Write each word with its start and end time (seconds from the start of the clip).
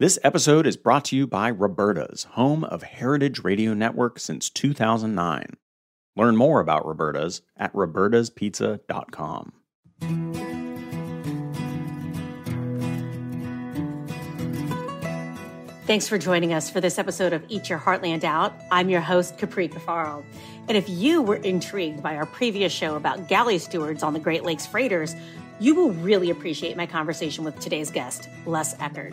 This 0.00 0.18
episode 0.24 0.66
is 0.66 0.78
brought 0.78 1.04
to 1.06 1.16
you 1.16 1.26
by 1.26 1.50
Roberta's, 1.50 2.22
home 2.22 2.64
of 2.64 2.82
Heritage 2.82 3.44
Radio 3.44 3.74
Network 3.74 4.18
since 4.18 4.48
2009. 4.48 5.58
Learn 6.16 6.38
more 6.38 6.60
about 6.60 6.86
Roberta's 6.86 7.42
at 7.54 7.70
robertaspizza.com. 7.74 9.52
Thanks 15.84 16.08
for 16.08 16.16
joining 16.16 16.54
us 16.54 16.70
for 16.70 16.80
this 16.80 16.98
episode 16.98 17.34
of 17.34 17.44
Eat 17.50 17.68
Your 17.68 17.78
Heartland 17.78 18.24
Out. 18.24 18.54
I'm 18.70 18.88
your 18.88 19.02
host, 19.02 19.36
Capri 19.36 19.68
Cafaro. 19.68 20.24
And 20.66 20.78
if 20.78 20.88
you 20.88 21.20
were 21.20 21.36
intrigued 21.36 22.02
by 22.02 22.16
our 22.16 22.24
previous 22.24 22.72
show 22.72 22.96
about 22.96 23.28
galley 23.28 23.58
stewards 23.58 24.02
on 24.02 24.14
the 24.14 24.18
Great 24.18 24.44
Lakes 24.44 24.64
freighters, 24.64 25.14
you 25.58 25.74
will 25.74 25.90
really 25.90 26.30
appreciate 26.30 26.74
my 26.74 26.86
conversation 26.86 27.44
with 27.44 27.60
today's 27.60 27.90
guest, 27.90 28.30
Les 28.46 28.74
Eckert. 28.80 29.12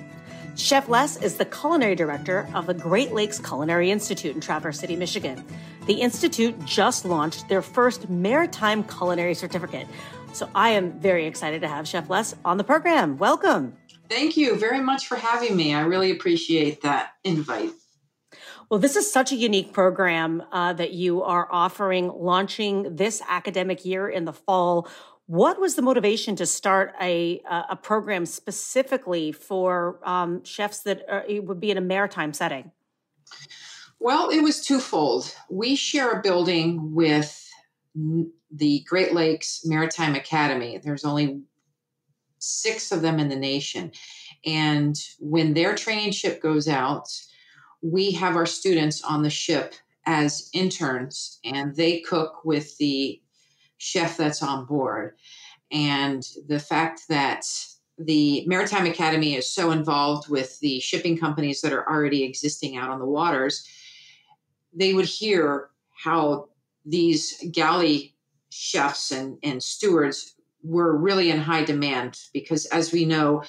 Chef 0.57 0.89
Les 0.89 1.17
is 1.17 1.35
the 1.35 1.45
culinary 1.45 1.93
director 1.93 2.49
of 2.55 2.65
the 2.65 2.73
Great 2.73 3.13
Lakes 3.13 3.37
Culinary 3.37 3.91
Institute 3.91 4.33
in 4.33 4.41
Traverse 4.41 4.79
City, 4.79 4.95
Michigan. 4.95 5.45
The 5.85 5.93
Institute 5.93 6.65
just 6.65 7.05
launched 7.05 7.47
their 7.47 7.61
first 7.61 8.09
maritime 8.09 8.83
culinary 8.83 9.35
certificate. 9.35 9.87
So 10.33 10.49
I 10.55 10.69
am 10.69 10.99
very 10.99 11.27
excited 11.27 11.61
to 11.61 11.67
have 11.67 11.87
Chef 11.87 12.09
Les 12.09 12.35
on 12.43 12.57
the 12.57 12.63
program. 12.63 13.19
Welcome. 13.19 13.77
Thank 14.09 14.35
you 14.35 14.55
very 14.55 14.81
much 14.81 15.05
for 15.05 15.15
having 15.15 15.55
me. 15.55 15.75
I 15.75 15.81
really 15.81 16.09
appreciate 16.09 16.81
that 16.81 17.11
invite. 17.23 17.69
Well, 18.69 18.79
this 18.79 18.95
is 18.95 19.09
such 19.09 19.31
a 19.31 19.35
unique 19.35 19.73
program 19.73 20.41
uh, 20.51 20.73
that 20.73 20.91
you 20.91 21.21
are 21.21 21.47
offering, 21.51 22.07
launching 22.07 22.95
this 22.95 23.21
academic 23.29 23.85
year 23.85 24.09
in 24.09 24.25
the 24.25 24.33
fall. 24.33 24.89
What 25.27 25.59
was 25.59 25.75
the 25.75 25.81
motivation 25.81 26.35
to 26.37 26.45
start 26.45 26.95
a 27.01 27.41
a 27.69 27.75
program 27.75 28.25
specifically 28.25 29.31
for 29.31 29.99
um, 30.03 30.43
chefs 30.43 30.79
that 30.83 31.05
are, 31.09 31.25
it 31.27 31.45
would 31.45 31.59
be 31.59 31.69
in 31.69 31.77
a 31.77 31.81
maritime 31.81 32.33
setting? 32.33 32.71
Well, 33.99 34.29
it 34.29 34.41
was 34.41 34.65
twofold. 34.65 35.35
We 35.49 35.75
share 35.75 36.11
a 36.11 36.21
building 36.21 36.93
with 36.93 37.43
the 38.51 38.85
Great 38.87 39.13
Lakes 39.13 39.61
Maritime 39.65 40.15
Academy. 40.15 40.77
There's 40.77 41.03
only 41.03 41.41
six 42.39 42.91
of 42.91 43.01
them 43.01 43.19
in 43.19 43.27
the 43.27 43.35
nation. 43.35 43.91
And 44.45 44.95
when 45.19 45.53
their 45.53 45.75
training 45.75 46.11
ship 46.11 46.41
goes 46.41 46.67
out, 46.67 47.09
we 47.81 48.11
have 48.11 48.35
our 48.35 48.45
students 48.45 49.03
on 49.03 49.23
the 49.23 49.29
ship 49.29 49.73
as 50.05 50.49
interns 50.53 51.39
and 51.43 51.75
they 51.75 51.99
cook 51.99 52.45
with 52.45 52.77
the 52.77 53.21
chef 53.77 54.17
that's 54.17 54.43
on 54.43 54.65
board. 54.65 55.15
And 55.71 56.23
the 56.47 56.59
fact 56.59 57.01
that 57.09 57.45
the 57.97 58.45
Maritime 58.47 58.85
Academy 58.85 59.35
is 59.35 59.51
so 59.51 59.71
involved 59.71 60.29
with 60.29 60.59
the 60.59 60.79
shipping 60.79 61.17
companies 61.17 61.61
that 61.61 61.73
are 61.73 61.89
already 61.89 62.23
existing 62.23 62.77
out 62.77 62.89
on 62.89 62.99
the 62.99 63.05
waters, 63.05 63.67
they 64.73 64.93
would 64.93 65.05
hear 65.05 65.69
how 66.03 66.49
these 66.85 67.43
galley 67.51 68.15
chefs 68.49 69.11
and, 69.11 69.37
and 69.43 69.61
stewards 69.61 70.35
were 70.63 70.95
really 70.95 71.31
in 71.31 71.39
high 71.39 71.63
demand 71.63 72.19
because, 72.33 72.65
as 72.67 72.91
we 72.91 73.05
know, 73.05 73.43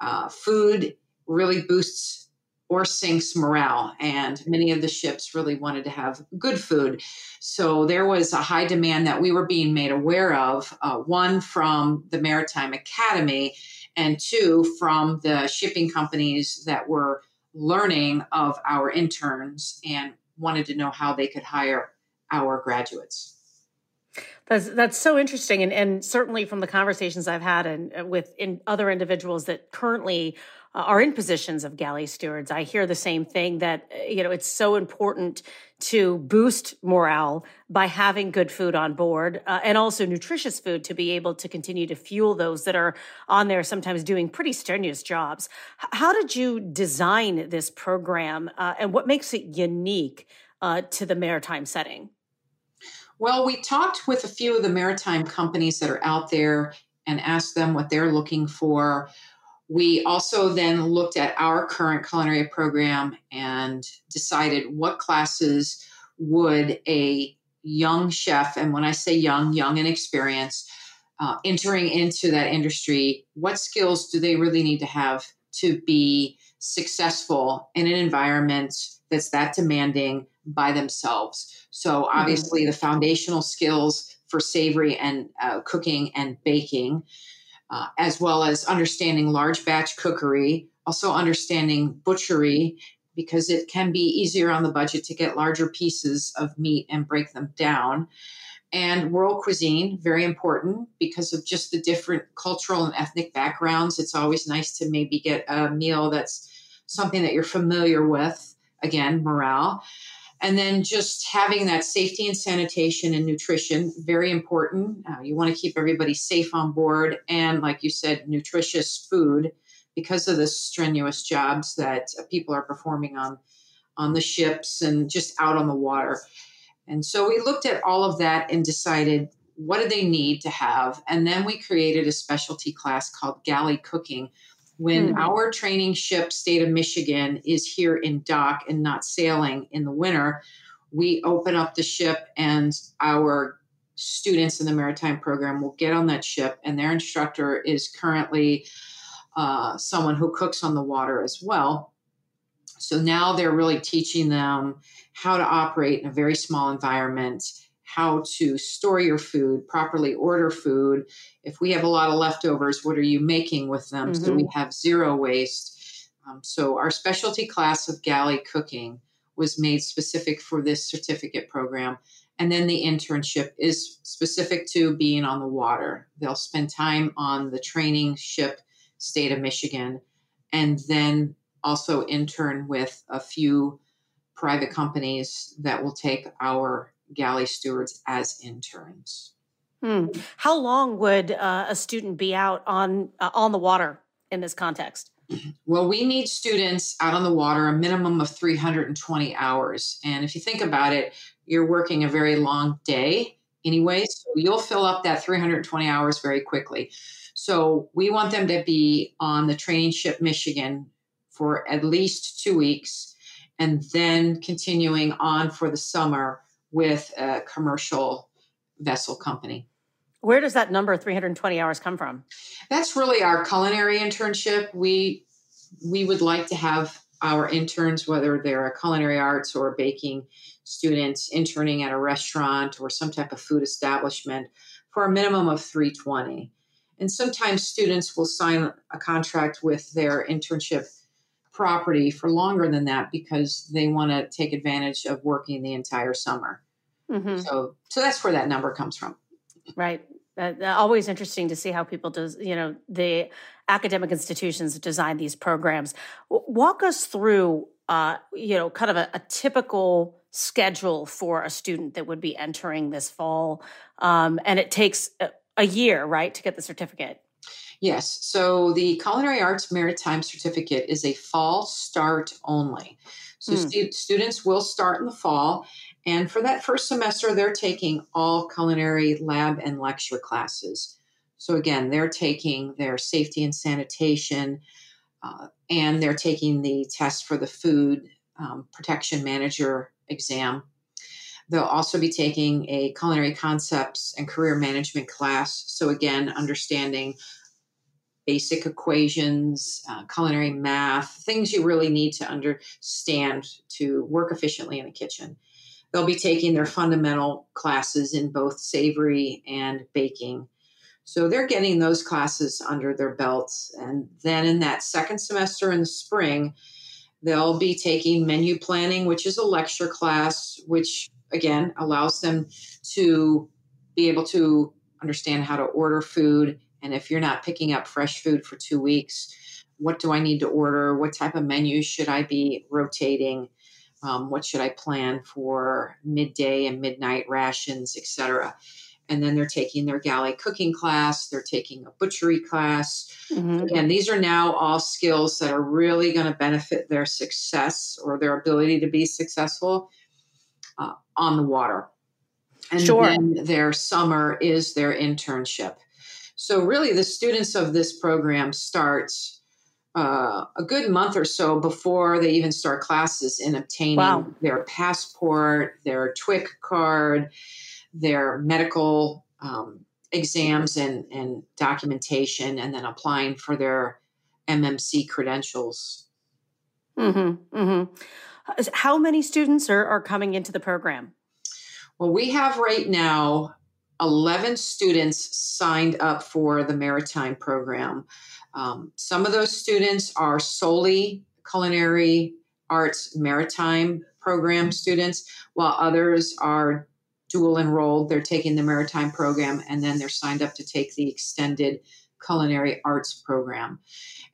uh, 0.00 0.28
food 0.28 0.96
really 1.26 1.62
boosts 1.62 2.29
or 2.70 2.84
sinks 2.84 3.36
morale. 3.36 3.94
And 4.00 4.40
many 4.46 4.70
of 4.70 4.80
the 4.80 4.88
ships 4.88 5.34
really 5.34 5.56
wanted 5.56 5.84
to 5.84 5.90
have 5.90 6.24
good 6.38 6.58
food. 6.58 7.02
So 7.40 7.84
there 7.84 8.06
was 8.06 8.32
a 8.32 8.36
high 8.36 8.64
demand 8.64 9.06
that 9.08 9.20
we 9.20 9.32
were 9.32 9.44
being 9.44 9.74
made 9.74 9.90
aware 9.90 10.34
of 10.34 10.72
uh, 10.80 10.98
one, 10.98 11.40
from 11.40 12.04
the 12.10 12.20
Maritime 12.20 12.72
Academy, 12.72 13.54
and 13.96 14.18
two, 14.20 14.64
from 14.78 15.18
the 15.22 15.48
shipping 15.48 15.90
companies 15.90 16.62
that 16.64 16.88
were 16.88 17.22
learning 17.52 18.24
of 18.30 18.56
our 18.64 18.88
interns 18.88 19.80
and 19.84 20.14
wanted 20.38 20.64
to 20.66 20.76
know 20.76 20.90
how 20.90 21.12
they 21.12 21.26
could 21.26 21.42
hire 21.42 21.90
our 22.30 22.62
graduates. 22.62 23.36
That's 24.46 24.68
that's 24.70 24.98
so 24.98 25.18
interesting, 25.18 25.62
and 25.62 25.72
and 25.72 26.04
certainly 26.04 26.44
from 26.44 26.60
the 26.60 26.66
conversations 26.66 27.28
I've 27.28 27.42
had 27.42 27.66
and 27.66 27.92
uh, 28.00 28.04
with 28.04 28.34
in 28.38 28.60
other 28.66 28.90
individuals 28.90 29.44
that 29.44 29.70
currently 29.70 30.36
are 30.74 31.00
in 31.00 31.12
positions 31.12 31.64
of 31.64 31.76
galley 31.76 32.06
stewards, 32.06 32.50
I 32.50 32.62
hear 32.62 32.86
the 32.86 32.94
same 32.94 33.24
thing 33.24 33.58
that, 33.58 33.90
uh, 33.92 34.04
you 34.04 34.22
know, 34.22 34.30
it's 34.30 34.46
so 34.46 34.76
important 34.76 35.42
to 35.80 36.18
boost 36.18 36.74
morale 36.82 37.44
by 37.68 37.86
having 37.86 38.30
good 38.30 38.52
food 38.52 38.74
on 38.74 38.94
board 38.94 39.40
uh, 39.46 39.60
and 39.64 39.76
also 39.76 40.06
nutritious 40.06 40.60
food 40.60 40.84
to 40.84 40.94
be 40.94 41.10
able 41.10 41.34
to 41.34 41.48
continue 41.48 41.86
to 41.86 41.94
fuel 41.94 42.34
those 42.34 42.64
that 42.64 42.76
are 42.76 42.94
on 43.28 43.48
there 43.48 43.62
sometimes 43.62 44.04
doing 44.04 44.28
pretty 44.28 44.52
strenuous 44.52 45.02
jobs. 45.02 45.48
H- 45.82 45.88
how 45.92 46.12
did 46.12 46.36
you 46.36 46.60
design 46.60 47.48
this 47.48 47.70
program 47.70 48.50
uh, 48.56 48.74
and 48.78 48.92
what 48.92 49.06
makes 49.06 49.34
it 49.34 49.56
unique 49.56 50.28
uh, 50.62 50.82
to 50.82 51.06
the 51.06 51.14
maritime 51.16 51.66
setting? 51.66 52.10
Well, 53.18 53.44
we 53.44 53.60
talked 53.60 54.06
with 54.06 54.24
a 54.24 54.28
few 54.28 54.56
of 54.56 54.62
the 54.62 54.68
maritime 54.68 55.24
companies 55.24 55.78
that 55.80 55.90
are 55.90 56.04
out 56.04 56.30
there 56.30 56.74
and 57.06 57.20
asked 57.20 57.54
them 57.54 57.74
what 57.74 57.90
they're 57.90 58.12
looking 58.12 58.46
for 58.46 59.10
we 59.70 60.02
also 60.02 60.48
then 60.48 60.84
looked 60.86 61.16
at 61.16 61.32
our 61.38 61.64
current 61.64 62.04
culinary 62.04 62.48
program 62.48 63.16
and 63.30 63.88
decided 64.10 64.76
what 64.76 64.98
classes 64.98 65.86
would 66.18 66.80
a 66.88 67.36
young 67.62 68.10
chef, 68.10 68.56
and 68.56 68.72
when 68.72 68.82
I 68.82 68.90
say 68.90 69.14
young, 69.14 69.52
young 69.52 69.78
and 69.78 69.86
experienced, 69.86 70.68
uh, 71.20 71.36
entering 71.44 71.88
into 71.88 72.32
that 72.32 72.48
industry, 72.48 73.26
what 73.34 73.60
skills 73.60 74.10
do 74.10 74.18
they 74.18 74.34
really 74.34 74.64
need 74.64 74.78
to 74.78 74.86
have 74.86 75.24
to 75.52 75.80
be 75.82 76.36
successful 76.58 77.70
in 77.76 77.86
an 77.86 77.92
environment 77.92 78.74
that's 79.08 79.30
that 79.30 79.54
demanding 79.54 80.26
by 80.46 80.72
themselves? 80.72 81.68
So, 81.70 82.02
mm-hmm. 82.02 82.18
obviously, 82.18 82.62
mm-hmm. 82.62 82.72
the 82.72 82.76
foundational 82.76 83.42
skills 83.42 84.16
for 84.26 84.40
savory 84.40 84.96
and 84.96 85.28
uh, 85.40 85.60
cooking 85.60 86.10
and 86.16 86.36
baking 86.44 87.04
uh, 87.70 87.86
as 87.98 88.20
well 88.20 88.42
as 88.42 88.64
understanding 88.64 89.28
large 89.28 89.64
batch 89.64 89.96
cookery, 89.96 90.68
also 90.86 91.12
understanding 91.12 91.92
butchery, 92.04 92.76
because 93.14 93.50
it 93.50 93.68
can 93.68 93.92
be 93.92 94.00
easier 94.00 94.50
on 94.50 94.62
the 94.62 94.72
budget 94.72 95.04
to 95.04 95.14
get 95.14 95.36
larger 95.36 95.68
pieces 95.68 96.32
of 96.36 96.56
meat 96.58 96.86
and 96.88 97.08
break 97.08 97.32
them 97.32 97.52
down. 97.56 98.08
And 98.72 99.10
world 99.10 99.42
cuisine, 99.42 99.98
very 100.00 100.24
important 100.24 100.88
because 100.98 101.32
of 101.32 101.44
just 101.44 101.72
the 101.72 101.80
different 101.80 102.22
cultural 102.36 102.84
and 102.84 102.94
ethnic 102.96 103.32
backgrounds. 103.32 103.98
It's 103.98 104.14
always 104.14 104.46
nice 104.46 104.76
to 104.78 104.88
maybe 104.88 105.18
get 105.18 105.44
a 105.48 105.70
meal 105.70 106.08
that's 106.08 106.48
something 106.86 107.22
that 107.22 107.32
you're 107.32 107.42
familiar 107.42 108.06
with. 108.06 108.54
Again, 108.82 109.22
morale. 109.22 109.82
And 110.40 110.56
then 110.56 110.82
just 110.82 111.26
having 111.26 111.66
that 111.66 111.84
safety 111.84 112.26
and 112.26 112.36
sanitation 112.36 113.14
and 113.14 113.26
nutrition 113.26 113.92
very 113.98 114.30
important. 114.30 115.04
Uh, 115.08 115.20
you 115.22 115.36
want 115.36 115.54
to 115.54 115.60
keep 115.60 115.76
everybody 115.76 116.14
safe 116.14 116.54
on 116.54 116.72
board 116.72 117.18
and 117.28 117.60
like 117.60 117.82
you 117.82 117.90
said 117.90 118.28
nutritious 118.28 119.06
food 119.10 119.52
because 119.94 120.28
of 120.28 120.36
the 120.36 120.46
strenuous 120.46 121.22
jobs 121.22 121.74
that 121.74 122.08
people 122.30 122.54
are 122.54 122.62
performing 122.62 123.18
on 123.18 123.38
on 123.96 124.14
the 124.14 124.20
ships 124.20 124.80
and 124.80 125.10
just 125.10 125.34
out 125.38 125.56
on 125.56 125.68
the 125.68 125.74
water. 125.74 126.18
And 126.88 127.04
so 127.04 127.28
we 127.28 127.38
looked 127.38 127.66
at 127.66 127.82
all 127.84 128.02
of 128.02 128.18
that 128.18 128.50
and 128.50 128.64
decided 128.64 129.28
what 129.56 129.82
do 129.82 129.88
they 129.88 130.08
need 130.08 130.40
to 130.40 130.48
have? 130.48 131.02
And 131.06 131.26
then 131.26 131.44
we 131.44 131.58
created 131.58 132.06
a 132.06 132.12
specialty 132.12 132.72
class 132.72 133.10
called 133.10 133.44
galley 133.44 133.76
cooking 133.76 134.30
when 134.80 135.14
mm. 135.14 135.18
our 135.18 135.50
training 135.50 135.92
ship, 135.92 136.32
state 136.32 136.62
of 136.62 136.70
Michigan, 136.70 137.36
is 137.44 137.66
here 137.66 137.96
in 137.96 138.22
dock 138.22 138.64
and 138.66 138.82
not 138.82 139.04
sailing 139.04 139.68
in 139.72 139.84
the 139.84 139.90
winter, 139.90 140.42
we 140.90 141.20
open 141.22 141.54
up 141.54 141.74
the 141.74 141.82
ship 141.82 142.28
and 142.38 142.72
our 143.00 143.60
students 143.94 144.58
in 144.58 144.64
the 144.64 144.72
maritime 144.72 145.20
program 145.20 145.60
will 145.60 145.74
get 145.76 145.92
on 145.92 146.06
that 146.06 146.24
ship 146.24 146.58
and 146.64 146.78
their 146.78 146.92
instructor 146.92 147.60
is 147.60 147.88
currently 147.88 148.64
uh, 149.36 149.76
someone 149.76 150.16
who 150.16 150.32
cooks 150.32 150.64
on 150.64 150.74
the 150.74 150.82
water 150.82 151.22
as 151.22 151.40
well 151.42 151.92
so 152.78 152.98
now 152.98 153.34
they're 153.34 153.50
really 153.50 153.78
teaching 153.78 154.30
them 154.30 154.76
how 155.12 155.36
to 155.36 155.44
operate 155.44 156.00
in 156.00 156.08
a 156.08 156.12
very 156.12 156.34
small 156.34 156.70
environment 156.70 157.44
how 157.94 158.22
to 158.36 158.56
store 158.56 159.00
your 159.00 159.18
food, 159.18 159.66
properly 159.66 160.14
order 160.14 160.50
food. 160.50 161.06
If 161.42 161.60
we 161.60 161.72
have 161.72 161.82
a 161.82 161.88
lot 161.88 162.10
of 162.10 162.16
leftovers, 162.16 162.84
what 162.84 162.96
are 162.96 163.02
you 163.02 163.20
making 163.20 163.68
with 163.68 163.88
them 163.90 164.12
mm-hmm. 164.12 164.24
so 164.24 164.32
we 164.34 164.48
have 164.52 164.72
zero 164.72 165.16
waste? 165.16 165.78
Um, 166.28 166.40
so, 166.42 166.78
our 166.78 166.90
specialty 166.90 167.46
class 167.46 167.88
of 167.88 168.02
galley 168.02 168.38
cooking 168.38 169.00
was 169.36 169.58
made 169.58 169.82
specific 169.82 170.40
for 170.40 170.62
this 170.62 170.88
certificate 170.88 171.48
program. 171.48 171.98
And 172.38 172.50
then 172.52 172.66
the 172.66 172.84
internship 172.84 173.50
is 173.58 173.98
specific 174.02 174.66
to 174.68 174.96
being 174.96 175.24
on 175.24 175.40
the 175.40 175.46
water. 175.46 176.08
They'll 176.18 176.34
spend 176.34 176.70
time 176.70 177.12
on 177.16 177.50
the 177.50 177.58
training 177.58 178.16
ship, 178.16 178.60
state 178.98 179.32
of 179.32 179.40
Michigan, 179.40 180.00
and 180.52 180.78
then 180.88 181.34
also 181.64 182.06
intern 182.06 182.68
with 182.68 183.02
a 183.08 183.20
few 183.20 183.80
private 184.36 184.70
companies 184.70 185.54
that 185.58 185.82
will 185.82 185.92
take 185.92 186.28
our 186.40 186.92
galley 187.14 187.46
stewards 187.46 188.02
as 188.06 188.40
interns. 188.42 189.32
Hmm. 189.82 190.06
How 190.36 190.58
long 190.58 190.98
would 190.98 191.32
uh, 191.32 191.66
a 191.68 191.74
student 191.74 192.18
be 192.18 192.34
out 192.34 192.62
on 192.66 193.10
uh, 193.18 193.30
on 193.32 193.52
the 193.52 193.58
water 193.58 194.00
in 194.30 194.40
this 194.40 194.54
context? 194.54 195.10
Well, 195.64 195.88
we 195.88 196.04
need 196.04 196.28
students 196.28 196.96
out 197.00 197.14
on 197.14 197.22
the 197.22 197.32
water 197.32 197.68
a 197.68 197.72
minimum 197.72 198.20
of 198.20 198.28
320 198.28 199.36
hours. 199.36 200.00
And 200.04 200.24
if 200.24 200.34
you 200.34 200.40
think 200.40 200.60
about 200.60 200.92
it, 200.92 201.14
you're 201.46 201.66
working 201.66 202.02
a 202.02 202.08
very 202.08 202.36
long 202.36 202.80
day 202.84 203.38
anyway, 203.64 204.04
so 204.08 204.30
you'll 204.34 204.58
fill 204.58 204.84
up 204.84 205.04
that 205.04 205.22
320 205.22 205.86
hours 205.86 206.18
very 206.18 206.40
quickly. 206.40 206.90
So 207.34 207.88
we 207.94 208.10
want 208.10 208.32
them 208.32 208.46
to 208.48 208.62
be 208.64 209.14
on 209.20 209.46
the 209.46 209.54
training 209.54 209.92
ship 209.92 210.20
Michigan 210.20 210.86
for 211.30 211.68
at 211.70 211.84
least 211.84 212.42
two 212.42 212.56
weeks 212.56 213.14
and 213.58 213.82
then 213.92 214.40
continuing 214.40 215.12
on 215.12 215.50
for 215.50 215.70
the 215.70 215.76
summer 215.76 216.40
with 216.72 217.12
a 217.16 217.40
commercial 217.42 218.28
vessel 218.78 219.16
company. 219.16 219.68
Where 220.20 220.40
does 220.40 220.52
that 220.52 220.70
number 220.70 220.96
320 220.96 221.60
hours 221.60 221.80
come 221.80 221.96
from? 221.96 222.24
That's 222.68 222.94
really 222.94 223.22
our 223.22 223.44
culinary 223.44 223.98
internship. 223.98 224.74
We 224.74 225.24
we 225.86 226.04
would 226.04 226.20
like 226.20 226.46
to 226.48 226.56
have 226.56 227.00
our 227.22 227.48
interns, 227.48 228.08
whether 228.08 228.40
they're 228.42 228.66
a 228.66 228.78
culinary 228.78 229.18
arts 229.18 229.54
or 229.54 229.74
baking 229.76 230.26
students, 230.64 231.28
interning 231.30 231.82
at 231.82 231.92
a 231.92 231.98
restaurant 231.98 232.80
or 232.80 232.90
some 232.90 233.10
type 233.10 233.32
of 233.32 233.40
food 233.40 233.62
establishment 233.62 234.48
for 234.92 235.04
a 235.04 235.10
minimum 235.10 235.48
of 235.48 235.62
320. 235.62 236.52
And 236.98 237.10
sometimes 237.10 237.66
students 237.66 238.16
will 238.16 238.26
sign 238.26 238.72
a 238.92 238.98
contract 238.98 239.60
with 239.62 239.90
their 239.92 240.26
internship 240.28 240.86
property 241.60 242.10
for 242.10 242.30
longer 242.30 242.70
than 242.70 242.86
that 242.86 243.12
because 243.12 243.70
they 243.70 243.86
want 243.86 244.10
to 244.10 244.26
take 244.34 244.54
advantage 244.54 245.04
of 245.04 245.22
working 245.22 245.62
the 245.62 245.74
entire 245.74 246.14
summer. 246.14 246.62
Mm-hmm. 247.12 247.36
So, 247.40 247.74
so 247.90 248.00
that's 248.00 248.24
where 248.24 248.32
that 248.32 248.48
number 248.48 248.72
comes 248.72 248.96
from. 248.96 249.14
Right. 249.76 250.02
Uh, 250.38 250.54
always 250.64 251.06
interesting 251.06 251.48
to 251.48 251.56
see 251.56 251.70
how 251.70 251.84
people 251.84 252.08
does 252.08 252.38
you 252.40 252.56
know 252.56 252.76
the 252.88 253.28
academic 253.68 254.10
institutions 254.10 254.78
design 254.78 255.18
these 255.18 255.36
programs. 255.36 255.92
Walk 256.30 256.82
us 256.82 257.04
through 257.04 257.68
uh, 257.90 258.16
you 258.32 258.54
know 258.54 258.70
kind 258.70 258.90
of 258.90 258.96
a, 258.96 259.10
a, 259.12 259.20
typical 259.28 260.16
schedule 260.30 261.04
for 261.04 261.42
a 261.42 261.50
student 261.50 261.92
that 261.92 262.06
would 262.06 262.22
be 262.22 262.34
entering 262.38 262.88
this 262.88 263.10
fall, 263.10 263.62
um, 263.98 264.40
and 264.46 264.58
it 264.58 264.70
takes 264.70 265.10
a, 265.20 265.28
a 265.58 265.66
year, 265.66 266.06
right, 266.06 266.32
to 266.32 266.42
get 266.42 266.56
the 266.56 266.62
certificate. 266.62 267.20
Yes. 267.80 268.18
So 268.20 268.72
the 268.72 268.96
Culinary 268.96 269.40
Arts 269.40 269.72
Maritime 269.72 270.22
Certificate 270.22 270.84
is 270.88 271.04
a 271.04 271.14
fall 271.14 271.64
start 271.64 272.34
only. 272.44 272.98
So 273.38 273.54
mm. 273.54 273.68
stu- 273.68 273.92
students 273.92 274.44
will 274.44 274.60
start 274.60 275.00
in 275.00 275.06
the 275.06 275.12
fall. 275.12 275.66
And 276.04 276.30
for 276.30 276.42
that 276.42 276.62
first 276.62 276.88
semester, 276.88 277.34
they're 277.34 277.52
taking 277.54 278.04
all 278.14 278.48
culinary 278.48 279.16
lab 279.16 279.60
and 279.64 279.80
lecture 279.80 280.18
classes. 280.18 280.98
So 281.38 281.56
again, 281.56 281.88
they're 281.88 282.08
taking 282.10 282.74
their 282.76 282.98
safety 282.98 283.44
and 283.44 283.54
sanitation, 283.54 284.60
uh, 285.22 285.46
and 285.70 286.02
they're 286.02 286.14
taking 286.14 286.60
the 286.60 286.86
test 286.90 287.24
for 287.24 287.38
the 287.38 287.46
food 287.46 288.08
um, 288.38 288.68
protection 288.74 289.24
manager 289.24 289.90
exam. 290.08 290.64
They'll 291.48 291.62
also 291.62 291.98
be 291.98 292.12
taking 292.12 292.68
a 292.68 292.92
culinary 292.92 293.34
concepts 293.34 294.14
and 294.18 294.28
career 294.28 294.54
management 294.54 295.08
class. 295.08 295.64
So, 295.66 295.88
again, 295.88 296.28
understanding 296.28 297.14
basic 298.30 298.64
equations, 298.64 299.82
uh, 299.90 300.04
culinary 300.04 300.52
math, 300.52 301.10
things 301.24 301.52
you 301.52 301.64
really 301.64 301.88
need 301.88 302.12
to 302.12 302.24
understand 302.24 303.44
to 303.68 304.04
work 304.04 304.30
efficiently 304.30 304.78
in 304.78 304.86
the 304.86 304.92
kitchen. 304.92 305.36
They'll 305.90 306.06
be 306.06 306.14
taking 306.14 306.54
their 306.54 306.64
fundamental 306.64 307.48
classes 307.54 308.14
in 308.14 308.30
both 308.30 308.60
savory 308.60 309.42
and 309.48 309.80
baking. 309.94 310.46
So 311.02 311.28
they're 311.28 311.48
getting 311.48 311.80
those 311.80 312.04
classes 312.04 312.62
under 312.64 312.94
their 312.94 313.16
belts. 313.16 313.74
And 313.80 314.08
then 314.22 314.46
in 314.46 314.60
that 314.60 314.84
second 314.84 315.18
semester 315.18 315.72
in 315.72 315.80
the 315.80 315.86
spring, 315.86 316.54
they'll 317.20 317.58
be 317.58 317.74
taking 317.74 318.26
menu 318.26 318.60
planning, 318.60 319.06
which 319.06 319.26
is 319.26 319.38
a 319.38 319.44
lecture 319.44 319.88
class, 319.88 320.60
which 320.68 321.10
again 321.32 321.74
allows 321.78 322.20
them 322.20 322.46
to 322.94 323.50
be 323.96 324.08
able 324.08 324.24
to 324.26 324.72
understand 325.02 325.42
how 325.42 325.56
to 325.56 325.64
order 325.64 326.00
food 326.00 326.60
and 326.82 326.94
if 326.94 327.10
you're 327.10 327.20
not 327.20 327.44
picking 327.44 327.72
up 327.72 327.86
fresh 327.86 328.22
food 328.22 328.44
for 328.44 328.56
two 328.56 328.80
weeks, 328.80 329.34
what 329.78 329.98
do 329.98 330.12
I 330.12 330.20
need 330.20 330.40
to 330.40 330.48
order? 330.48 330.96
What 330.96 331.14
type 331.14 331.34
of 331.34 331.44
menus 331.44 331.86
should 331.86 332.08
I 332.08 332.22
be 332.22 332.66
rotating? 332.70 333.48
Um, 334.02 334.30
what 334.30 334.44
should 334.44 334.60
I 334.60 334.70
plan 334.70 335.22
for 335.24 335.96
midday 336.04 336.66
and 336.66 336.80
midnight 336.80 337.26
rations, 337.28 337.96
etc. 337.96 338.54
And 339.10 339.22
then 339.22 339.34
they're 339.34 339.46
taking 339.46 339.86
their 339.86 339.98
galley 339.98 340.32
cooking 340.34 340.72
class. 340.72 341.28
They're 341.28 341.42
taking 341.42 341.84
a 341.84 341.90
butchery 341.98 342.40
class. 342.40 343.12
Mm-hmm. 343.30 343.74
And 343.74 343.90
these 343.90 344.08
are 344.08 344.20
now 344.20 344.52
all 344.52 344.78
skills 344.78 345.38
that 345.40 345.50
are 345.50 345.60
really 345.60 346.12
going 346.12 346.26
to 346.26 346.38
benefit 346.38 346.88
their 346.88 347.04
success 347.04 347.98
or 348.02 348.18
their 348.18 348.38
ability 348.38 348.80
to 348.80 348.86
be 348.86 349.04
successful 349.04 349.90
uh, 350.78 350.92
on 351.16 351.36
the 351.36 351.42
water. 351.42 351.88
And 352.70 352.80
sure. 352.80 353.04
then 353.04 353.44
their 353.44 353.72
summer 353.72 354.38
is 354.40 354.74
their 354.74 354.94
internship. 354.94 355.76
So, 356.42 356.62
really, 356.62 356.94
the 356.94 357.04
students 357.04 357.54
of 357.54 357.74
this 357.74 358.00
program 358.00 358.54
start 358.54 359.12
uh, 359.94 360.46
a 360.56 360.64
good 360.66 360.88
month 360.88 361.14
or 361.14 361.26
so 361.26 361.60
before 361.60 362.18
they 362.18 362.30
even 362.30 362.50
start 362.50 362.80
classes 362.80 363.40
in 363.40 363.56
obtaining 363.56 363.96
wow. 363.96 364.26
their 364.40 364.64
passport, 364.64 365.80
their 365.84 366.14
TWIC 366.14 366.46
card, 366.62 367.30
their 367.92 368.38
medical 368.38 369.26
um, 369.42 369.80
exams 370.12 370.78
and, 370.78 371.04
and 371.12 371.42
documentation, 371.58 372.58
and 372.58 372.72
then 372.72 372.86
applying 372.86 373.34
for 373.34 373.54
their 373.54 374.00
MMC 374.48 375.10
credentials. 375.10 376.06
Mm-hmm, 376.98 377.54
mm-hmm. 377.54 378.64
How 378.72 378.96
many 378.96 379.20
students 379.20 379.68
are, 379.68 379.84
are 379.84 380.00
coming 380.00 380.32
into 380.32 380.52
the 380.52 380.60
program? 380.60 381.12
Well, 381.98 382.10
we 382.10 382.30
have 382.30 382.56
right 382.56 382.88
now 382.88 383.56
11 384.00 384.56
students 384.56 385.36
signed 385.36 385.96
up 386.00 386.22
for 386.22 386.62
the 386.62 386.76
maritime 386.76 387.36
program. 387.36 388.06
Um, 388.54 388.92
some 388.96 389.26
of 389.26 389.32
those 389.32 389.56
students 389.56 390.12
are 390.16 390.40
solely 390.40 391.24
culinary 391.48 392.34
arts 392.68 393.16
maritime 393.16 394.04
program 394.20 394.70
students, 394.72 395.30
while 395.54 395.76
others 395.78 396.34
are 396.40 396.88
dual 397.28 397.58
enrolled. 397.58 398.08
They're 398.08 398.20
taking 398.20 398.56
the 398.56 398.62
maritime 398.62 399.10
program 399.10 399.62
and 399.68 399.82
then 399.82 399.98
they're 399.98 400.08
signed 400.08 400.42
up 400.42 400.54
to 400.54 400.66
take 400.66 400.94
the 400.94 401.08
extended 401.08 401.80
culinary 402.24 402.80
arts 402.84 403.14
program. 403.14 403.78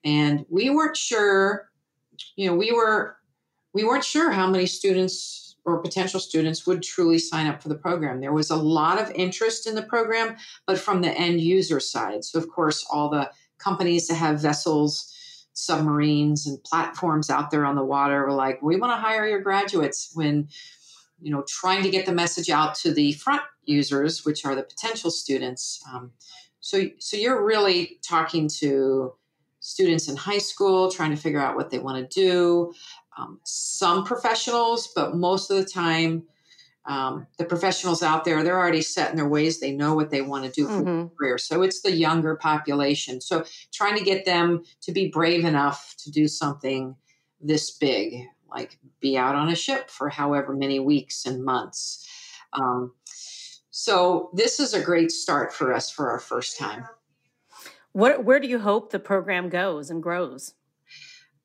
And 0.05 0.45
we 0.49 0.71
weren't 0.71 0.97
sure, 0.97 1.71
you 2.37 2.49
know, 2.49 2.57
we 2.57 2.73
were 2.73 3.17
we 3.73 3.85
weren't 3.85 4.05
sure 4.05 4.31
how 4.31 4.49
many 4.49 4.65
students 4.65 5.46
or 5.67 5.83
potential 5.83 6.21
students 6.21 6.67
would 6.67 6.83
truly 6.83 7.19
sign 7.19 7.49
up 7.49 7.61
for 7.61 7.69
the 7.69 7.75
program. 7.75 8.21
There 8.21 8.33
was 8.33 8.51
a 8.51 8.57
lot 8.57 9.01
of 9.01 9.11
interest 9.11 9.67
in 9.67 9.75
the 9.75 9.83
program, 9.83 10.37
but 10.65 10.79
from 10.79 11.03
the 11.03 11.11
end 11.11 11.41
user 11.41 11.81
side. 11.81 12.25
So, 12.25 12.39
of 12.39 12.49
course, 12.49 12.87
all 12.91 13.11
the 13.11 13.31
companies 13.59 14.07
that 14.07 14.15
have 14.15 14.41
vessels, 14.41 15.13
submarines, 15.55 16.47
and 16.47 16.63
platforms 16.63 17.31
out 17.31 17.51
there 17.51 17.67
on 17.67 17.75
the 17.75 17.85
water 17.85 18.25
were 18.25 18.33
like, 18.33 18.63
we 18.63 18.77
want 18.77 18.93
to 18.93 18.97
hire 18.97 19.27
your 19.27 19.41
graduates 19.41 20.13
when, 20.15 20.49
you 21.21 21.33
know, 21.33 21.43
trying 21.49 21.83
to 21.83 21.91
get 21.91 22.07
the 22.07 22.13
message 22.13 22.49
out 22.49 22.77
to 22.77 22.93
the 22.93 23.13
front 23.15 23.43
users, 23.65 24.25
which 24.25 24.45
are 24.45 24.55
the 24.55 24.63
potential 24.63 25.11
students. 25.11 25.83
Um, 25.93 26.13
so, 26.61 26.85
so 26.99 27.17
you're 27.17 27.45
really 27.45 27.99
talking 28.07 28.49
to 28.61 29.15
students 29.59 30.07
in 30.07 30.15
high 30.15 30.39
school, 30.39 30.93
trying 30.93 31.11
to 31.11 31.17
figure 31.17 31.41
out 31.41 31.57
what 31.57 31.71
they 31.71 31.81
want 31.81 32.09
to 32.09 32.21
do. 32.21 32.73
Um, 33.17 33.41
some 33.45 34.05
professionals, 34.05 34.89
but 34.95 35.17
most 35.17 35.51
of 35.51 35.57
the 35.57 35.65
time, 35.65 36.25
um, 36.87 37.27
the 37.39 37.45
professionals 37.45 38.03
out 38.03 38.25
there, 38.25 38.43
they're 38.43 38.59
already 38.59 38.83
set 38.83 39.11
in 39.11 39.17
their 39.17 39.29
ways. 39.29 39.59
They 39.59 39.73
know 39.73 39.95
what 39.95 40.11
they 40.11 40.23
want 40.23 40.45
to 40.45 40.51
do 40.51 40.67
for 40.67 40.73
mm-hmm. 40.75 40.85
their 40.85 41.09
career. 41.19 41.39
So 41.39 41.63
it's 41.63 41.81
the 41.81 41.91
younger 41.91 42.37
population. 42.37 43.21
So 43.21 43.45
trying 43.73 43.97
to 43.99 44.05
get 44.05 44.25
them 44.25 44.63
to 44.83 44.93
be 44.93 45.09
brave 45.09 45.45
enough 45.45 45.95
to 45.99 46.11
do 46.11 46.29
something 46.29 46.95
this 47.41 47.73
big, 47.73 48.27
like 48.49 48.79
be 49.01 49.19
out 49.19 49.35
on 49.35 49.49
a 49.49 49.57
ship 49.57 49.91
for 49.91 50.09
however 50.09 50.55
many 50.55 50.79
weeks 50.79 51.27
and 51.27 51.45
months. 51.45 52.07
Um, 52.53 52.93
so 53.71 54.31
this 54.33 54.61
is 54.61 54.73
a 54.73 54.81
great 54.81 55.11
start 55.11 55.53
for 55.53 55.73
us 55.73 55.91
for 55.91 56.11
our 56.11 56.21
first 56.21 56.59
time. 56.59 56.85
What, 57.93 58.25
where 58.25 58.41
do 58.41 58.47
you 58.47 58.61
hope 58.61 58.91
the 58.91 58.99
program 58.99 59.49
goes 59.49 59.91
and 59.91 60.03
grows? 60.03 60.55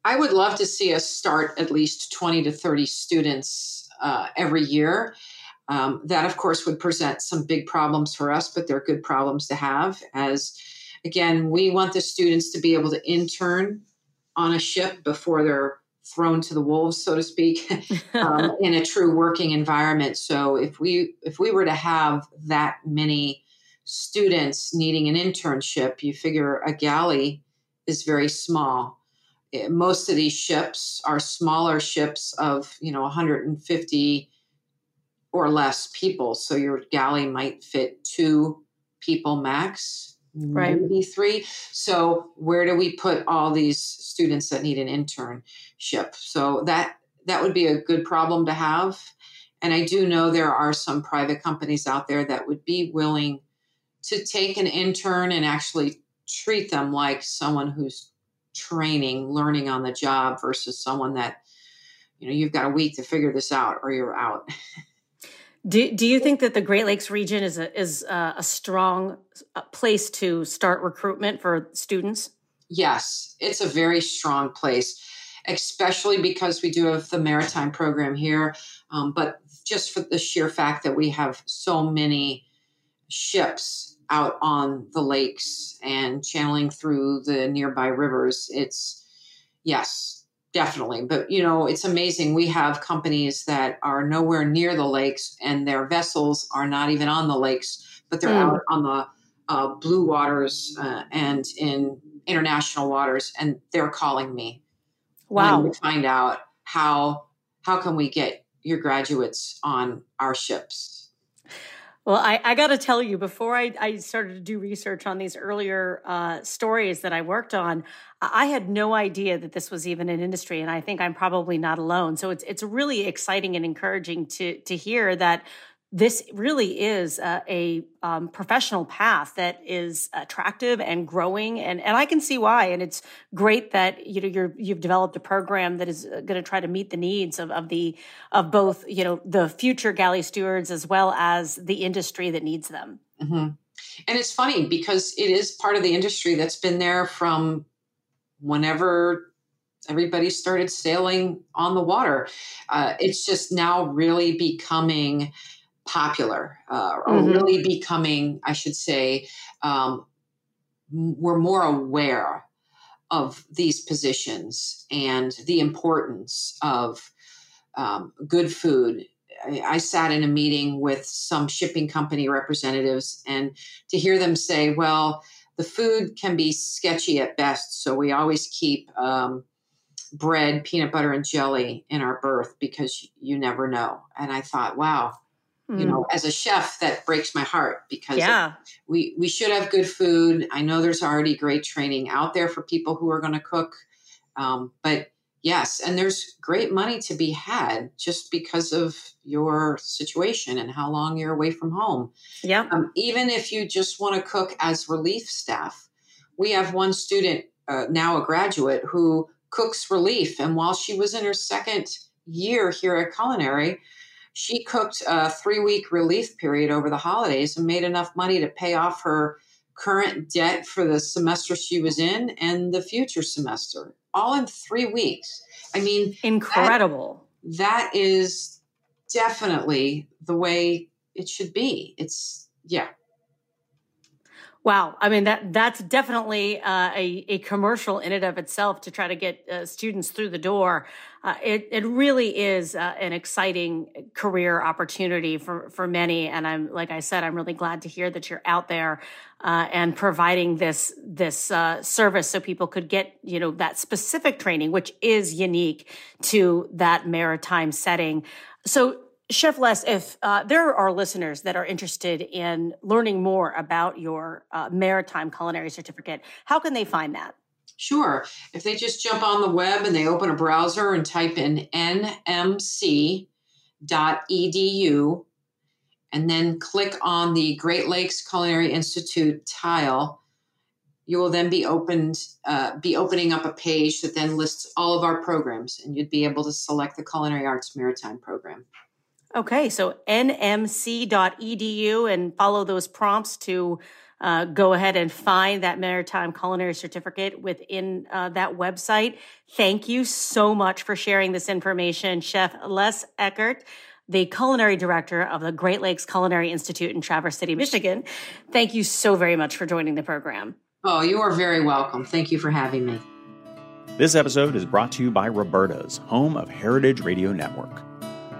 I 0.03 0.15
would 0.15 0.34
love 0.34 0.55
to 0.55 0.65
see 0.65 0.93
us 0.93 1.08
start 1.08 1.60
at 1.60 1.72
least 1.72 2.12
20 2.12 2.43
to 2.43 2.51
30 2.51 2.86
students 2.86 3.89
uh, 4.01 4.27
every 4.36 4.63
year. 4.63 5.15
Um, 5.67 6.01
that, 6.05 6.25
of 6.25 6.38
course, 6.38 6.65
would 6.65 6.79
present 6.79 7.22
some 7.22 7.46
big 7.46 7.65
problems 7.67 8.15
for 8.15 8.31
us, 8.31 8.50
but 8.50 8.67
they're 8.67 8.81
good 8.81 9.03
problems 9.03 9.48
to 9.48 9.55
have. 9.55 10.01
As 10.13 10.58
again, 11.05 11.50
we 11.50 11.70
want 11.70 11.93
the 11.93 12.01
students 12.01 12.51
to 12.51 12.60
be 12.60 12.74
able 12.74 12.89
to 12.91 13.10
intern 13.10 13.81
on 14.36 14.53
a 14.53 14.60
ship 14.60 15.03
before 15.03 15.43
they're 15.43 15.77
thrown 16.03 16.41
to 16.41 16.53
the 16.53 16.62
wolves, 16.62 17.01
so 17.01 17.15
to 17.15 17.24
speak, 17.24 17.72
um, 18.13 18.51
in 18.60 18.74
a 18.74 18.84
true 18.84 19.15
working 19.15 19.51
environment. 19.51 20.17
So 20.17 20.55
if 20.55 20.79
we 20.79 21.15
if 21.22 21.39
we 21.39 21.51
were 21.51 21.65
to 21.65 21.74
have 21.74 22.27
that 22.46 22.77
many 22.86 23.43
students 23.86 24.74
needing 24.74 25.08
an 25.10 25.15
internship, 25.15 26.03
you 26.03 26.13
figure 26.13 26.60
a 26.65 26.74
galley 26.74 27.43
is 27.88 28.03
very 28.03 28.29
small 28.29 29.00
Eh, 29.53 29.67
most 29.67 30.10
of 30.10 30.15
these 30.15 30.34
ships 30.34 31.01
are 31.05 31.20
smaller 31.20 31.79
ships 31.79 32.34
of 32.34 32.77
you 32.81 32.91
know 32.91 33.01
150 33.01 34.29
or 35.34 35.50
less 35.50 35.89
people. 35.93 36.36
So 36.36 36.55
your 36.55 36.81
galley 36.91 37.25
might 37.25 37.63
fit 37.63 38.03
two 38.03 38.63
people 39.00 39.38
max 39.38 40.12
right. 40.36 40.79
maybe 40.79 41.01
three. 41.01 41.46
So 41.72 42.31
where 42.36 42.65
do 42.65 42.75
we 42.75 42.96
put 42.96 43.24
all 43.27 43.51
these 43.51 43.79
students 43.79 44.50
that 44.50 44.63
need 44.63 44.77
an 44.77 44.88
internship 44.88 46.15
so 46.15 46.63
that 46.65 46.98
that 47.27 47.41
would 47.41 47.53
be 47.53 47.67
a 47.67 47.81
good 47.81 48.03
problem 48.03 48.46
to 48.46 48.53
have. 48.53 49.00
And 49.62 49.74
i 49.74 49.86
do 49.86 50.08
know 50.08 50.31
there 50.31 50.53
are 50.53 50.74
some 50.74 51.03
private 51.03 51.43
companies 51.43 51.86
out 51.86 52.08
there 52.08 52.25
that 52.25 52.48
would 52.48 52.65
be 52.65 52.91
willing 52.93 53.41
to 54.03 54.25
take 54.25 54.58
an 54.58 54.67
intern 54.67 55.31
and 55.31 55.46
actually 55.46 56.01
treat 56.27 56.72
them 56.72 56.91
like 56.91 57.22
someone 57.22 57.70
who's 57.70 58.11
training, 58.53 59.29
learning 59.29 59.70
on 59.70 59.84
the 59.84 59.91
job 59.91 60.39
versus 60.41 60.77
someone 60.77 61.13
that, 61.15 61.38
you 62.20 62.27
know, 62.27 62.34
you've 62.34 62.51
got 62.51 62.65
a 62.65 62.70
week 62.70 62.96
to 62.96 63.03
figure 63.03 63.34
this 63.34 63.51
out 63.51 63.77
or 63.84 63.91
you're 63.91 64.15
out. 64.15 64.50
Do, 65.67 65.91
do 65.91 66.08
you 66.08 66.20
think 66.20 66.39
that 66.39 66.55
the 66.55 66.62
Great 66.62 66.88
Lakes 66.88 67.12
region 67.12 67.43
is 67.43 67.60
a, 67.60 67.79
is 67.79 68.03
a, 68.03 68.34
a 68.38 68.43
strong 68.43 69.17
uh, 69.55 69.62
place 69.72 70.10
to 70.10 70.43
start 70.43 70.81
recruitment 70.81 71.39
for 71.39 71.70
students? 71.74 72.31
Yes, 72.67 73.36
it's 73.39 73.62
a 73.62 73.67
very 73.67 74.01
strong 74.01 74.50
place, 74.50 75.08
especially 75.48 76.20
because 76.20 76.63
we 76.63 76.72
do 76.72 76.88
have 76.88 77.10
the 77.10 77.20
maritime 77.20 77.70
program 77.72 78.15
here. 78.15 78.55
Um, 78.89 79.12
but 79.12 79.39
just 79.63 79.91
for 79.91 80.00
the 80.00 80.17
sheer 80.17 80.50
fact 80.50 80.84
that 80.84 80.96
we 80.96 81.12
have 81.12 81.43
so 81.46 81.91
many 81.91 82.48
ships 83.10 83.90
out 84.12 84.38
on 84.41 84.88
the 84.94 85.01
lakes 85.01 85.80
and 85.82 86.24
channeling 86.24 86.70
through 86.70 87.22
the 87.22 87.48
nearby 87.48 87.88
rivers. 87.88 88.50
It's, 88.53 89.06
yes, 89.63 90.25
definitely. 90.53 91.06
But, 91.06 91.32
you 91.32 91.41
know, 91.41 91.65
it's 91.65 91.86
amazing. 91.86 92.34
We 92.34 92.48
have 92.48 92.82
companies 92.82 93.46
that 93.46 93.80
are 93.82 94.08
nowhere 94.08 94.46
near 94.46 94.75
the 94.75 94.86
lakes 94.86 95.36
and 95.41 95.68
their 95.68 95.88
vessels 95.88 96.48
are 96.53 96.68
not 96.68 96.91
even 96.91 97.08
on 97.08 97.27
the 97.27 97.38
lakes, 97.38 98.03
but 98.10 98.22
they're 98.22 98.30
mm. 98.30 98.53
out 98.53 98.62
on 98.68 98.84
the 98.84 99.08
uh, 99.50 99.75
blue 99.75 100.06
waters 100.06 100.77
uh, 100.80 101.03
and 101.12 101.46
in 101.58 102.00
international 102.27 102.89
waters, 102.89 103.34
and 103.39 103.60
they're 103.72 103.89
calling 103.89 104.34
me. 104.36 104.62
Wow. 105.30 105.63
To 105.63 105.74
find 105.74 106.06
out 106.06 106.39
how 106.63 107.25
how 107.63 107.82
can 107.82 107.96
we 107.96 108.10
get 108.10 108.46
your 108.63 108.80
graduates 108.80 109.60
on 109.63 110.03
our 110.20 110.36
ships 110.36 111.00
well, 112.05 112.15
I, 112.15 112.39
I 112.43 112.55
got 112.55 112.67
to 112.67 112.79
tell 112.79 113.01
you, 113.01 113.20
before 113.20 113.55
I, 113.55 113.74
I 113.79 113.98
started 113.98 114.34
to 114.34 114.39
do 114.39 114.58
research 114.58 115.05
on 115.05 115.20
these 115.20 115.38
earlier 115.38 116.01
uh, 116.03 116.41
stories 116.41 117.01
that 117.01 117.13
I 117.13 117.22
worked 117.22 117.53
on, 117.53 117.84
I 118.20 118.48
had 118.48 118.70
no 118.70 118.96
idea 118.96 119.38
that 119.38 119.51
this 119.51 119.70
was 119.70 119.88
even 119.88 120.10
an 120.10 120.20
industry, 120.20 120.62
and 120.62 120.72
I 120.72 120.81
think 120.81 121.00
I'm 121.00 121.13
probably 121.13 121.60
not 121.60 121.77
alone. 121.77 122.17
So 122.17 122.31
it's 122.31 122.43
it's 122.48 122.63
really 122.63 123.05
exciting 123.05 123.55
and 123.55 123.63
encouraging 123.63 124.25
to 124.27 124.58
to 124.62 124.75
hear 124.75 125.15
that 125.15 125.46
this 125.91 126.24
really 126.31 126.79
is 126.79 127.19
a, 127.19 127.43
a 127.50 127.83
um, 128.01 128.29
professional 128.29 128.86
path 128.86 129.36
that 129.36 129.62
is 129.65 130.10
attractive 130.13 130.79
and 130.79 131.05
growing, 131.05 131.60
and 131.60 131.81
and 131.81 131.98
I 131.98 132.05
can 132.05 132.21
see 132.21 132.38
why. 132.38 132.67
And 132.67 132.81
it's 132.81 133.01
great 133.36 133.71
that 133.71 134.07
you 134.07 134.21
know 134.21 134.27
you're 134.27 134.53
you've 134.57 134.79
developed 134.79 135.15
a 135.17 135.19
program 135.19 135.77
that 135.79 135.89
is 135.89 136.05
uh, 136.05 136.21
going 136.21 136.41
to 136.41 136.41
try 136.41 136.62
to 136.62 136.67
meet 136.67 136.91
the 136.91 136.98
needs 136.98 137.39
of 137.39 137.51
of 137.51 137.67
the 137.67 137.98
of 138.31 138.51
both 138.51 138.86
you 138.88 139.03
know 139.03 139.21
the 139.25 139.50
future 139.50 139.91
galley 139.91 140.21
stewards 140.21 140.71
as 140.71 140.88
well 140.88 141.12
as 141.12 141.55
the 141.57 141.83
industry 141.83 142.29
that 142.29 142.43
needs 142.43 142.69
them. 142.69 143.00
Mm-hmm. 143.21 143.50
And 144.07 144.17
it's 144.17 144.31
funny 144.31 144.67
because 144.67 145.13
it 145.17 145.29
is 145.29 145.51
part 145.51 145.75
of 145.75 145.83
the 145.83 145.93
industry 145.93 146.36
that's 146.36 146.55
been 146.55 146.79
there 146.79 147.05
from 147.05 147.65
whenever 148.39 149.33
everybody 149.89 150.29
started 150.29 150.69
sailing 150.69 151.41
on 151.53 151.75
the 151.75 151.81
water. 151.81 152.27
Uh, 152.69 152.93
it's 153.00 153.25
just 153.25 153.51
now 153.51 153.86
really 153.86 154.38
becoming 154.38 155.33
popular 155.91 156.57
uh, 156.69 156.95
or 157.05 157.15
mm-hmm. 157.15 157.31
really 157.31 157.63
becoming, 157.63 158.39
I 158.45 158.53
should 158.53 158.75
say, 158.75 159.27
um, 159.62 160.05
we're 160.89 161.38
more 161.38 161.63
aware 161.63 162.45
of 163.10 163.43
these 163.51 163.81
positions 163.81 164.86
and 164.89 165.36
the 165.45 165.60
importance 165.60 166.57
of 166.62 167.12
um, 167.75 168.13
good 168.25 168.53
food. 168.53 169.05
I, 169.45 169.60
I 169.62 169.77
sat 169.79 170.12
in 170.12 170.24
a 170.24 170.27
meeting 170.27 170.79
with 170.79 171.05
some 171.05 171.50
shipping 171.50 171.89
company 171.89 172.29
representatives, 172.29 173.21
and 173.27 173.57
to 173.89 173.98
hear 173.98 174.17
them 174.17 174.36
say, 174.38 174.74
well, 174.74 175.24
the 175.57 175.63
food 175.63 176.17
can 176.19 176.38
be 176.38 176.53
sketchy 176.53 177.19
at 177.19 177.36
best, 177.36 177.83
so 177.83 177.93
we 177.93 178.13
always 178.13 178.48
keep 178.48 178.89
um, 178.98 179.43
bread, 180.13 180.63
peanut 180.63 180.91
butter, 180.91 181.12
and 181.12 181.25
jelly 181.25 181.86
in 181.89 182.01
our 182.01 182.19
berth 182.21 182.55
because 182.60 183.10
you 183.19 183.38
never 183.38 183.67
know. 183.67 184.01
And 184.17 184.31
I 184.31 184.41
thought, 184.41 184.77
wow, 184.77 185.13
you 185.79 185.85
know 185.85 186.01
mm. 186.01 186.13
as 186.13 186.25
a 186.25 186.31
chef 186.31 186.79
that 186.79 187.05
breaks 187.05 187.33
my 187.33 187.41
heart 187.41 187.83
because 187.89 188.17
yeah. 188.17 188.53
we 188.87 189.15
we 189.17 189.27
should 189.27 189.51
have 189.51 189.69
good 189.69 189.87
food 189.87 190.47
i 190.51 190.61
know 190.61 190.81
there's 190.81 191.03
already 191.03 191.35
great 191.35 191.63
training 191.63 192.09
out 192.09 192.33
there 192.33 192.47
for 192.47 192.61
people 192.61 192.95
who 192.95 193.09
are 193.09 193.21
going 193.21 193.33
to 193.33 193.39
cook 193.39 193.75
um, 194.35 194.71
but 194.83 195.11
yes 195.43 195.79
and 195.79 195.97
there's 195.97 196.35
great 196.41 196.71
money 196.71 196.99
to 196.99 197.13
be 197.13 197.31
had 197.31 197.89
just 197.97 198.31
because 198.31 198.73
of 198.73 198.97
your 199.23 199.77
situation 199.81 200.57
and 200.57 200.71
how 200.71 200.89
long 200.89 201.17
you're 201.17 201.33
away 201.33 201.51
from 201.51 201.71
home 201.71 202.11
yeah 202.43 202.67
um, 202.71 202.91
even 202.95 203.29
if 203.29 203.51
you 203.51 203.67
just 203.67 203.99
want 203.99 204.15
to 204.15 204.29
cook 204.29 204.55
as 204.59 204.89
relief 204.89 205.23
staff 205.23 205.87
we 206.37 206.51
have 206.51 206.73
one 206.73 206.93
student 206.93 207.45
uh, 207.67 207.85
now 207.89 208.21
a 208.21 208.25
graduate 208.25 208.83
who 208.85 209.27
cooks 209.51 209.89
relief 209.91 210.39
and 210.39 210.55
while 210.55 210.73
she 210.73 210.97
was 210.97 211.13
in 211.13 211.23
her 211.23 211.33
second 211.33 211.87
year 212.25 212.71
here 212.71 212.95
at 212.95 213.13
culinary 213.13 213.79
she 214.33 214.63
cooked 214.63 215.03
a 215.07 215.29
three 215.29 215.59
week 215.59 215.91
relief 215.91 216.38
period 216.38 216.71
over 216.71 216.89
the 216.89 216.97
holidays 216.97 217.57
and 217.57 217.67
made 217.67 217.83
enough 217.83 218.15
money 218.15 218.39
to 218.39 218.47
pay 218.47 218.73
off 218.73 219.03
her 219.03 219.38
current 219.75 220.31
debt 220.31 220.65
for 220.65 220.85
the 220.85 221.00
semester 221.00 221.55
she 221.55 221.81
was 221.81 222.00
in 222.00 222.31
and 222.31 222.73
the 222.73 222.81
future 222.81 223.23
semester, 223.23 223.93
all 224.13 224.38
in 224.38 224.45
three 224.45 224.85
weeks. 224.85 225.43
I 225.73 225.81
mean, 225.81 226.15
incredible. 226.23 227.25
that, 227.43 227.57
that 227.57 227.95
is 227.95 228.61
definitely 229.13 230.07
the 230.25 230.35
way 230.35 230.89
it 231.15 231.27
should 231.27 231.53
be. 231.53 231.95
It's, 231.97 232.47
yeah. 232.65 232.89
Wow, 234.63 234.96
I 235.01 235.10
mean 235.10 235.24
that 235.24 235.53
that's 235.53 235.80
definitely 235.80 236.62
uh, 236.62 236.91
a 236.94 237.25
a 237.27 237.39
commercial 237.39 237.98
in 237.98 238.12
and 238.12 238.24
of 238.24 238.38
itself 238.38 238.82
to 238.82 238.91
try 238.91 239.08
to 239.08 239.15
get 239.15 239.50
uh, 239.50 239.65
students 239.65 240.12
through 240.12 240.30
the 240.30 240.38
door. 240.38 240.86
Uh, 241.24 241.34
it 241.44 241.68
it 241.72 241.84
really 241.84 242.38
is 242.38 242.75
uh, 242.75 242.94
an 243.00 243.12
exciting 243.12 243.88
career 244.13 244.62
opportunity 244.62 245.39
for 245.39 245.72
for 245.72 245.88
many, 245.88 246.27
and 246.27 246.46
I'm 246.46 246.72
like 246.72 246.91
I 246.91 247.00
said, 247.00 247.24
I'm 247.24 247.34
really 247.34 247.53
glad 247.53 247.82
to 247.84 247.89
hear 247.89 248.12
that 248.12 248.30
you're 248.30 248.44
out 248.46 248.68
there 248.68 249.01
uh, 249.44 249.68
and 249.74 249.96
providing 249.96 250.58
this 250.58 250.94
this 251.03 251.50
uh, 251.50 251.82
service 251.82 252.30
so 252.30 252.39
people 252.39 252.68
could 252.68 252.88
get 252.88 253.15
you 253.24 253.39
know 253.39 253.50
that 253.51 253.80
specific 253.80 254.38
training, 254.38 254.72
which 254.72 254.94
is 255.01 255.34
unique 255.34 255.88
to 256.24 256.70
that 256.74 257.08
maritime 257.08 257.72
setting. 257.72 258.24
So 258.68 259.00
Chef 259.31 259.57
Les, 259.57 259.83
if 259.85 260.17
uh, 260.21 260.43
there 260.43 260.73
are 260.73 260.91
listeners 260.91 261.41
that 261.41 261.55
are 261.55 261.65
interested 261.65 262.21
in 262.21 262.73
learning 262.81 263.23
more 263.23 263.53
about 263.53 264.00
your 264.00 264.45
uh, 264.51 264.69
maritime 264.71 265.31
culinary 265.31 265.69
certificate, 265.69 266.21
how 266.45 266.59
can 266.59 266.73
they 266.73 266.83
find 266.83 267.15
that? 267.15 267.35
Sure. 267.77 268.25
If 268.53 268.63
they 268.63 268.75
just 268.75 269.01
jump 269.01 269.23
on 269.23 269.41
the 269.41 269.50
web 269.50 269.85
and 269.85 269.95
they 269.95 270.07
open 270.07 270.29
a 270.29 270.35
browser 270.35 270.93
and 270.93 271.03
type 271.05 271.38
in 271.38 271.67
nmc.edu 271.73 273.25
and 276.13 276.29
then 276.29 276.59
click 276.59 276.95
on 277.01 277.33
the 277.33 277.55
Great 277.55 277.88
Lakes 277.88 278.27
Culinary 278.27 278.71
Institute 278.71 279.45
tile, 279.45 280.21
you 281.05 281.17
will 281.17 281.29
then 281.29 281.50
be 281.50 281.65
opened 281.65 282.23
uh, 282.45 282.77
be 282.77 282.95
opening 282.95 283.33
up 283.33 283.45
a 283.45 283.53
page 283.53 284.01
that 284.01 284.13
then 284.15 284.38
lists 284.38 284.71
all 284.77 284.97
of 284.97 285.03
our 285.03 285.23
programs 285.23 285.81
and 285.83 285.97
you'd 285.97 286.09
be 286.09 286.23
able 286.23 286.43
to 286.43 286.53
select 286.53 286.95
the 286.95 287.03
culinary 287.03 287.45
arts 287.45 287.75
maritime 287.75 288.17
program 288.19 288.63
Okay, 289.35 289.69
so 289.69 289.95
nmc.edu 290.07 291.09
and 292.13 292.35
follow 292.35 292.63
those 292.63 292.88
prompts 292.88 293.38
to 293.38 293.79
uh, 294.19 294.45
go 294.45 294.73
ahead 294.73 294.95
and 294.95 295.11
find 295.11 295.63
that 295.63 295.79
maritime 295.79 296.31
culinary 296.31 296.73
certificate 296.73 297.41
within 297.41 298.05
uh, 298.11 298.29
that 298.29 298.51
website. 298.51 299.17
Thank 299.51 299.89
you 299.89 300.05
so 300.05 300.53
much 300.53 300.83
for 300.83 300.95
sharing 300.95 301.31
this 301.31 301.50
information, 301.50 302.21
Chef 302.21 302.55
Les 302.67 303.05
Eckert, 303.17 303.63
the 304.07 304.25
culinary 304.27 304.75
director 304.75 305.23
of 305.23 305.41
the 305.41 305.51
Great 305.51 305.81
Lakes 305.81 306.05
Culinary 306.05 306.51
Institute 306.51 306.91
in 306.91 307.01
Traverse 307.01 307.38
City, 307.38 307.55
Michigan. 307.55 308.03
Thank 308.51 308.73
you 308.73 308.83
so 308.83 309.15
very 309.15 309.35
much 309.35 309.57
for 309.57 309.65
joining 309.65 309.95
the 309.95 310.03
program. 310.03 310.55
Oh, 310.83 311.01
you 311.01 311.19
are 311.21 311.31
very 311.31 311.63
welcome. 311.63 312.05
Thank 312.05 312.31
you 312.31 312.39
for 312.39 312.51
having 312.51 312.85
me. 312.85 313.00
This 313.97 314.15
episode 314.15 314.55
is 314.55 314.65
brought 314.65 314.91
to 314.93 315.03
you 315.03 315.11
by 315.11 315.27
Roberta's, 315.27 315.97
home 315.97 316.38
of 316.38 316.50
Heritage 316.50 317.01
Radio 317.01 317.31
Network. 317.33 317.90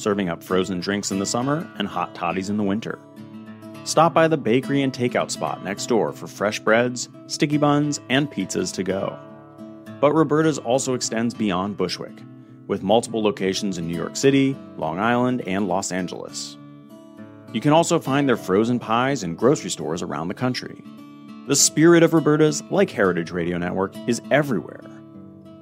serving 0.00 0.28
up 0.28 0.42
frozen 0.42 0.80
drinks 0.80 1.10
in 1.10 1.18
the 1.18 1.26
summer 1.26 1.70
and 1.78 1.86
hot 1.86 2.14
toddies 2.14 2.50
in 2.50 2.56
the 2.56 2.62
winter. 2.62 2.98
Stop 3.84 4.12
by 4.12 4.28
the 4.28 4.36
bakery 4.36 4.82
and 4.82 4.92
takeout 4.92 5.30
spot 5.30 5.64
next 5.64 5.86
door 5.86 6.12
for 6.12 6.26
fresh 6.26 6.58
breads, 6.60 7.08
sticky 7.26 7.56
buns, 7.56 8.00
and 8.08 8.30
pizzas 8.30 8.74
to 8.74 8.82
go. 8.82 9.18
But 10.00 10.12
Roberta's 10.12 10.58
also 10.58 10.94
extends 10.94 11.34
beyond 11.34 11.76
Bushwick, 11.76 12.18
with 12.66 12.82
multiple 12.82 13.22
locations 13.22 13.78
in 13.78 13.86
New 13.86 13.96
York 13.96 14.16
City, 14.16 14.56
Long 14.76 14.98
Island, 14.98 15.42
and 15.46 15.66
Los 15.66 15.92
Angeles. 15.92 16.56
You 17.52 17.60
can 17.60 17.72
also 17.72 17.98
find 17.98 18.28
their 18.28 18.36
frozen 18.36 18.78
pies 18.78 19.22
in 19.22 19.34
grocery 19.34 19.70
stores 19.70 20.02
around 20.02 20.28
the 20.28 20.34
country. 20.34 20.82
The 21.48 21.56
spirit 21.56 22.02
of 22.02 22.14
Roberta's, 22.14 22.62
like 22.70 22.90
Heritage 22.90 23.32
Radio 23.32 23.58
Network, 23.58 23.96
is 24.06 24.22
everywhere. 24.30 24.88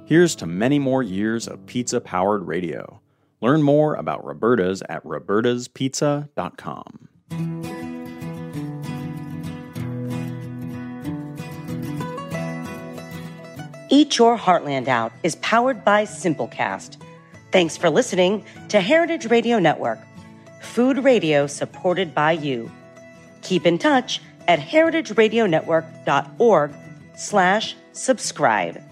Here's 0.04 0.34
to 0.36 0.46
many 0.46 0.78
more 0.78 1.02
years 1.02 1.48
of 1.48 1.64
pizza 1.66 2.00
powered 2.00 2.46
radio. 2.46 3.00
Learn 3.40 3.62
more 3.62 3.94
about 3.94 4.24
Roberta's 4.24 4.82
at 4.88 5.04
robertaspizza.com. 5.04 7.08
Eat 13.90 14.18
Your 14.18 14.36
Heartland 14.36 14.88
Out 14.88 15.12
is 15.22 15.36
powered 15.36 15.82
by 15.84 16.04
Simplecast. 16.04 17.00
Thanks 17.52 17.78
for 17.78 17.88
listening 17.88 18.44
to 18.68 18.80
Heritage 18.80 19.26
Radio 19.26 19.58
Network, 19.58 19.98
food 20.60 21.02
radio 21.02 21.46
supported 21.46 22.14
by 22.14 22.32
you. 22.32 22.70
Keep 23.42 23.64
in 23.64 23.78
touch 23.78 24.20
at 24.46 24.58
heritageradionetwork.org 24.58 26.74
slash 27.16 27.74
subscribe. 27.92 28.82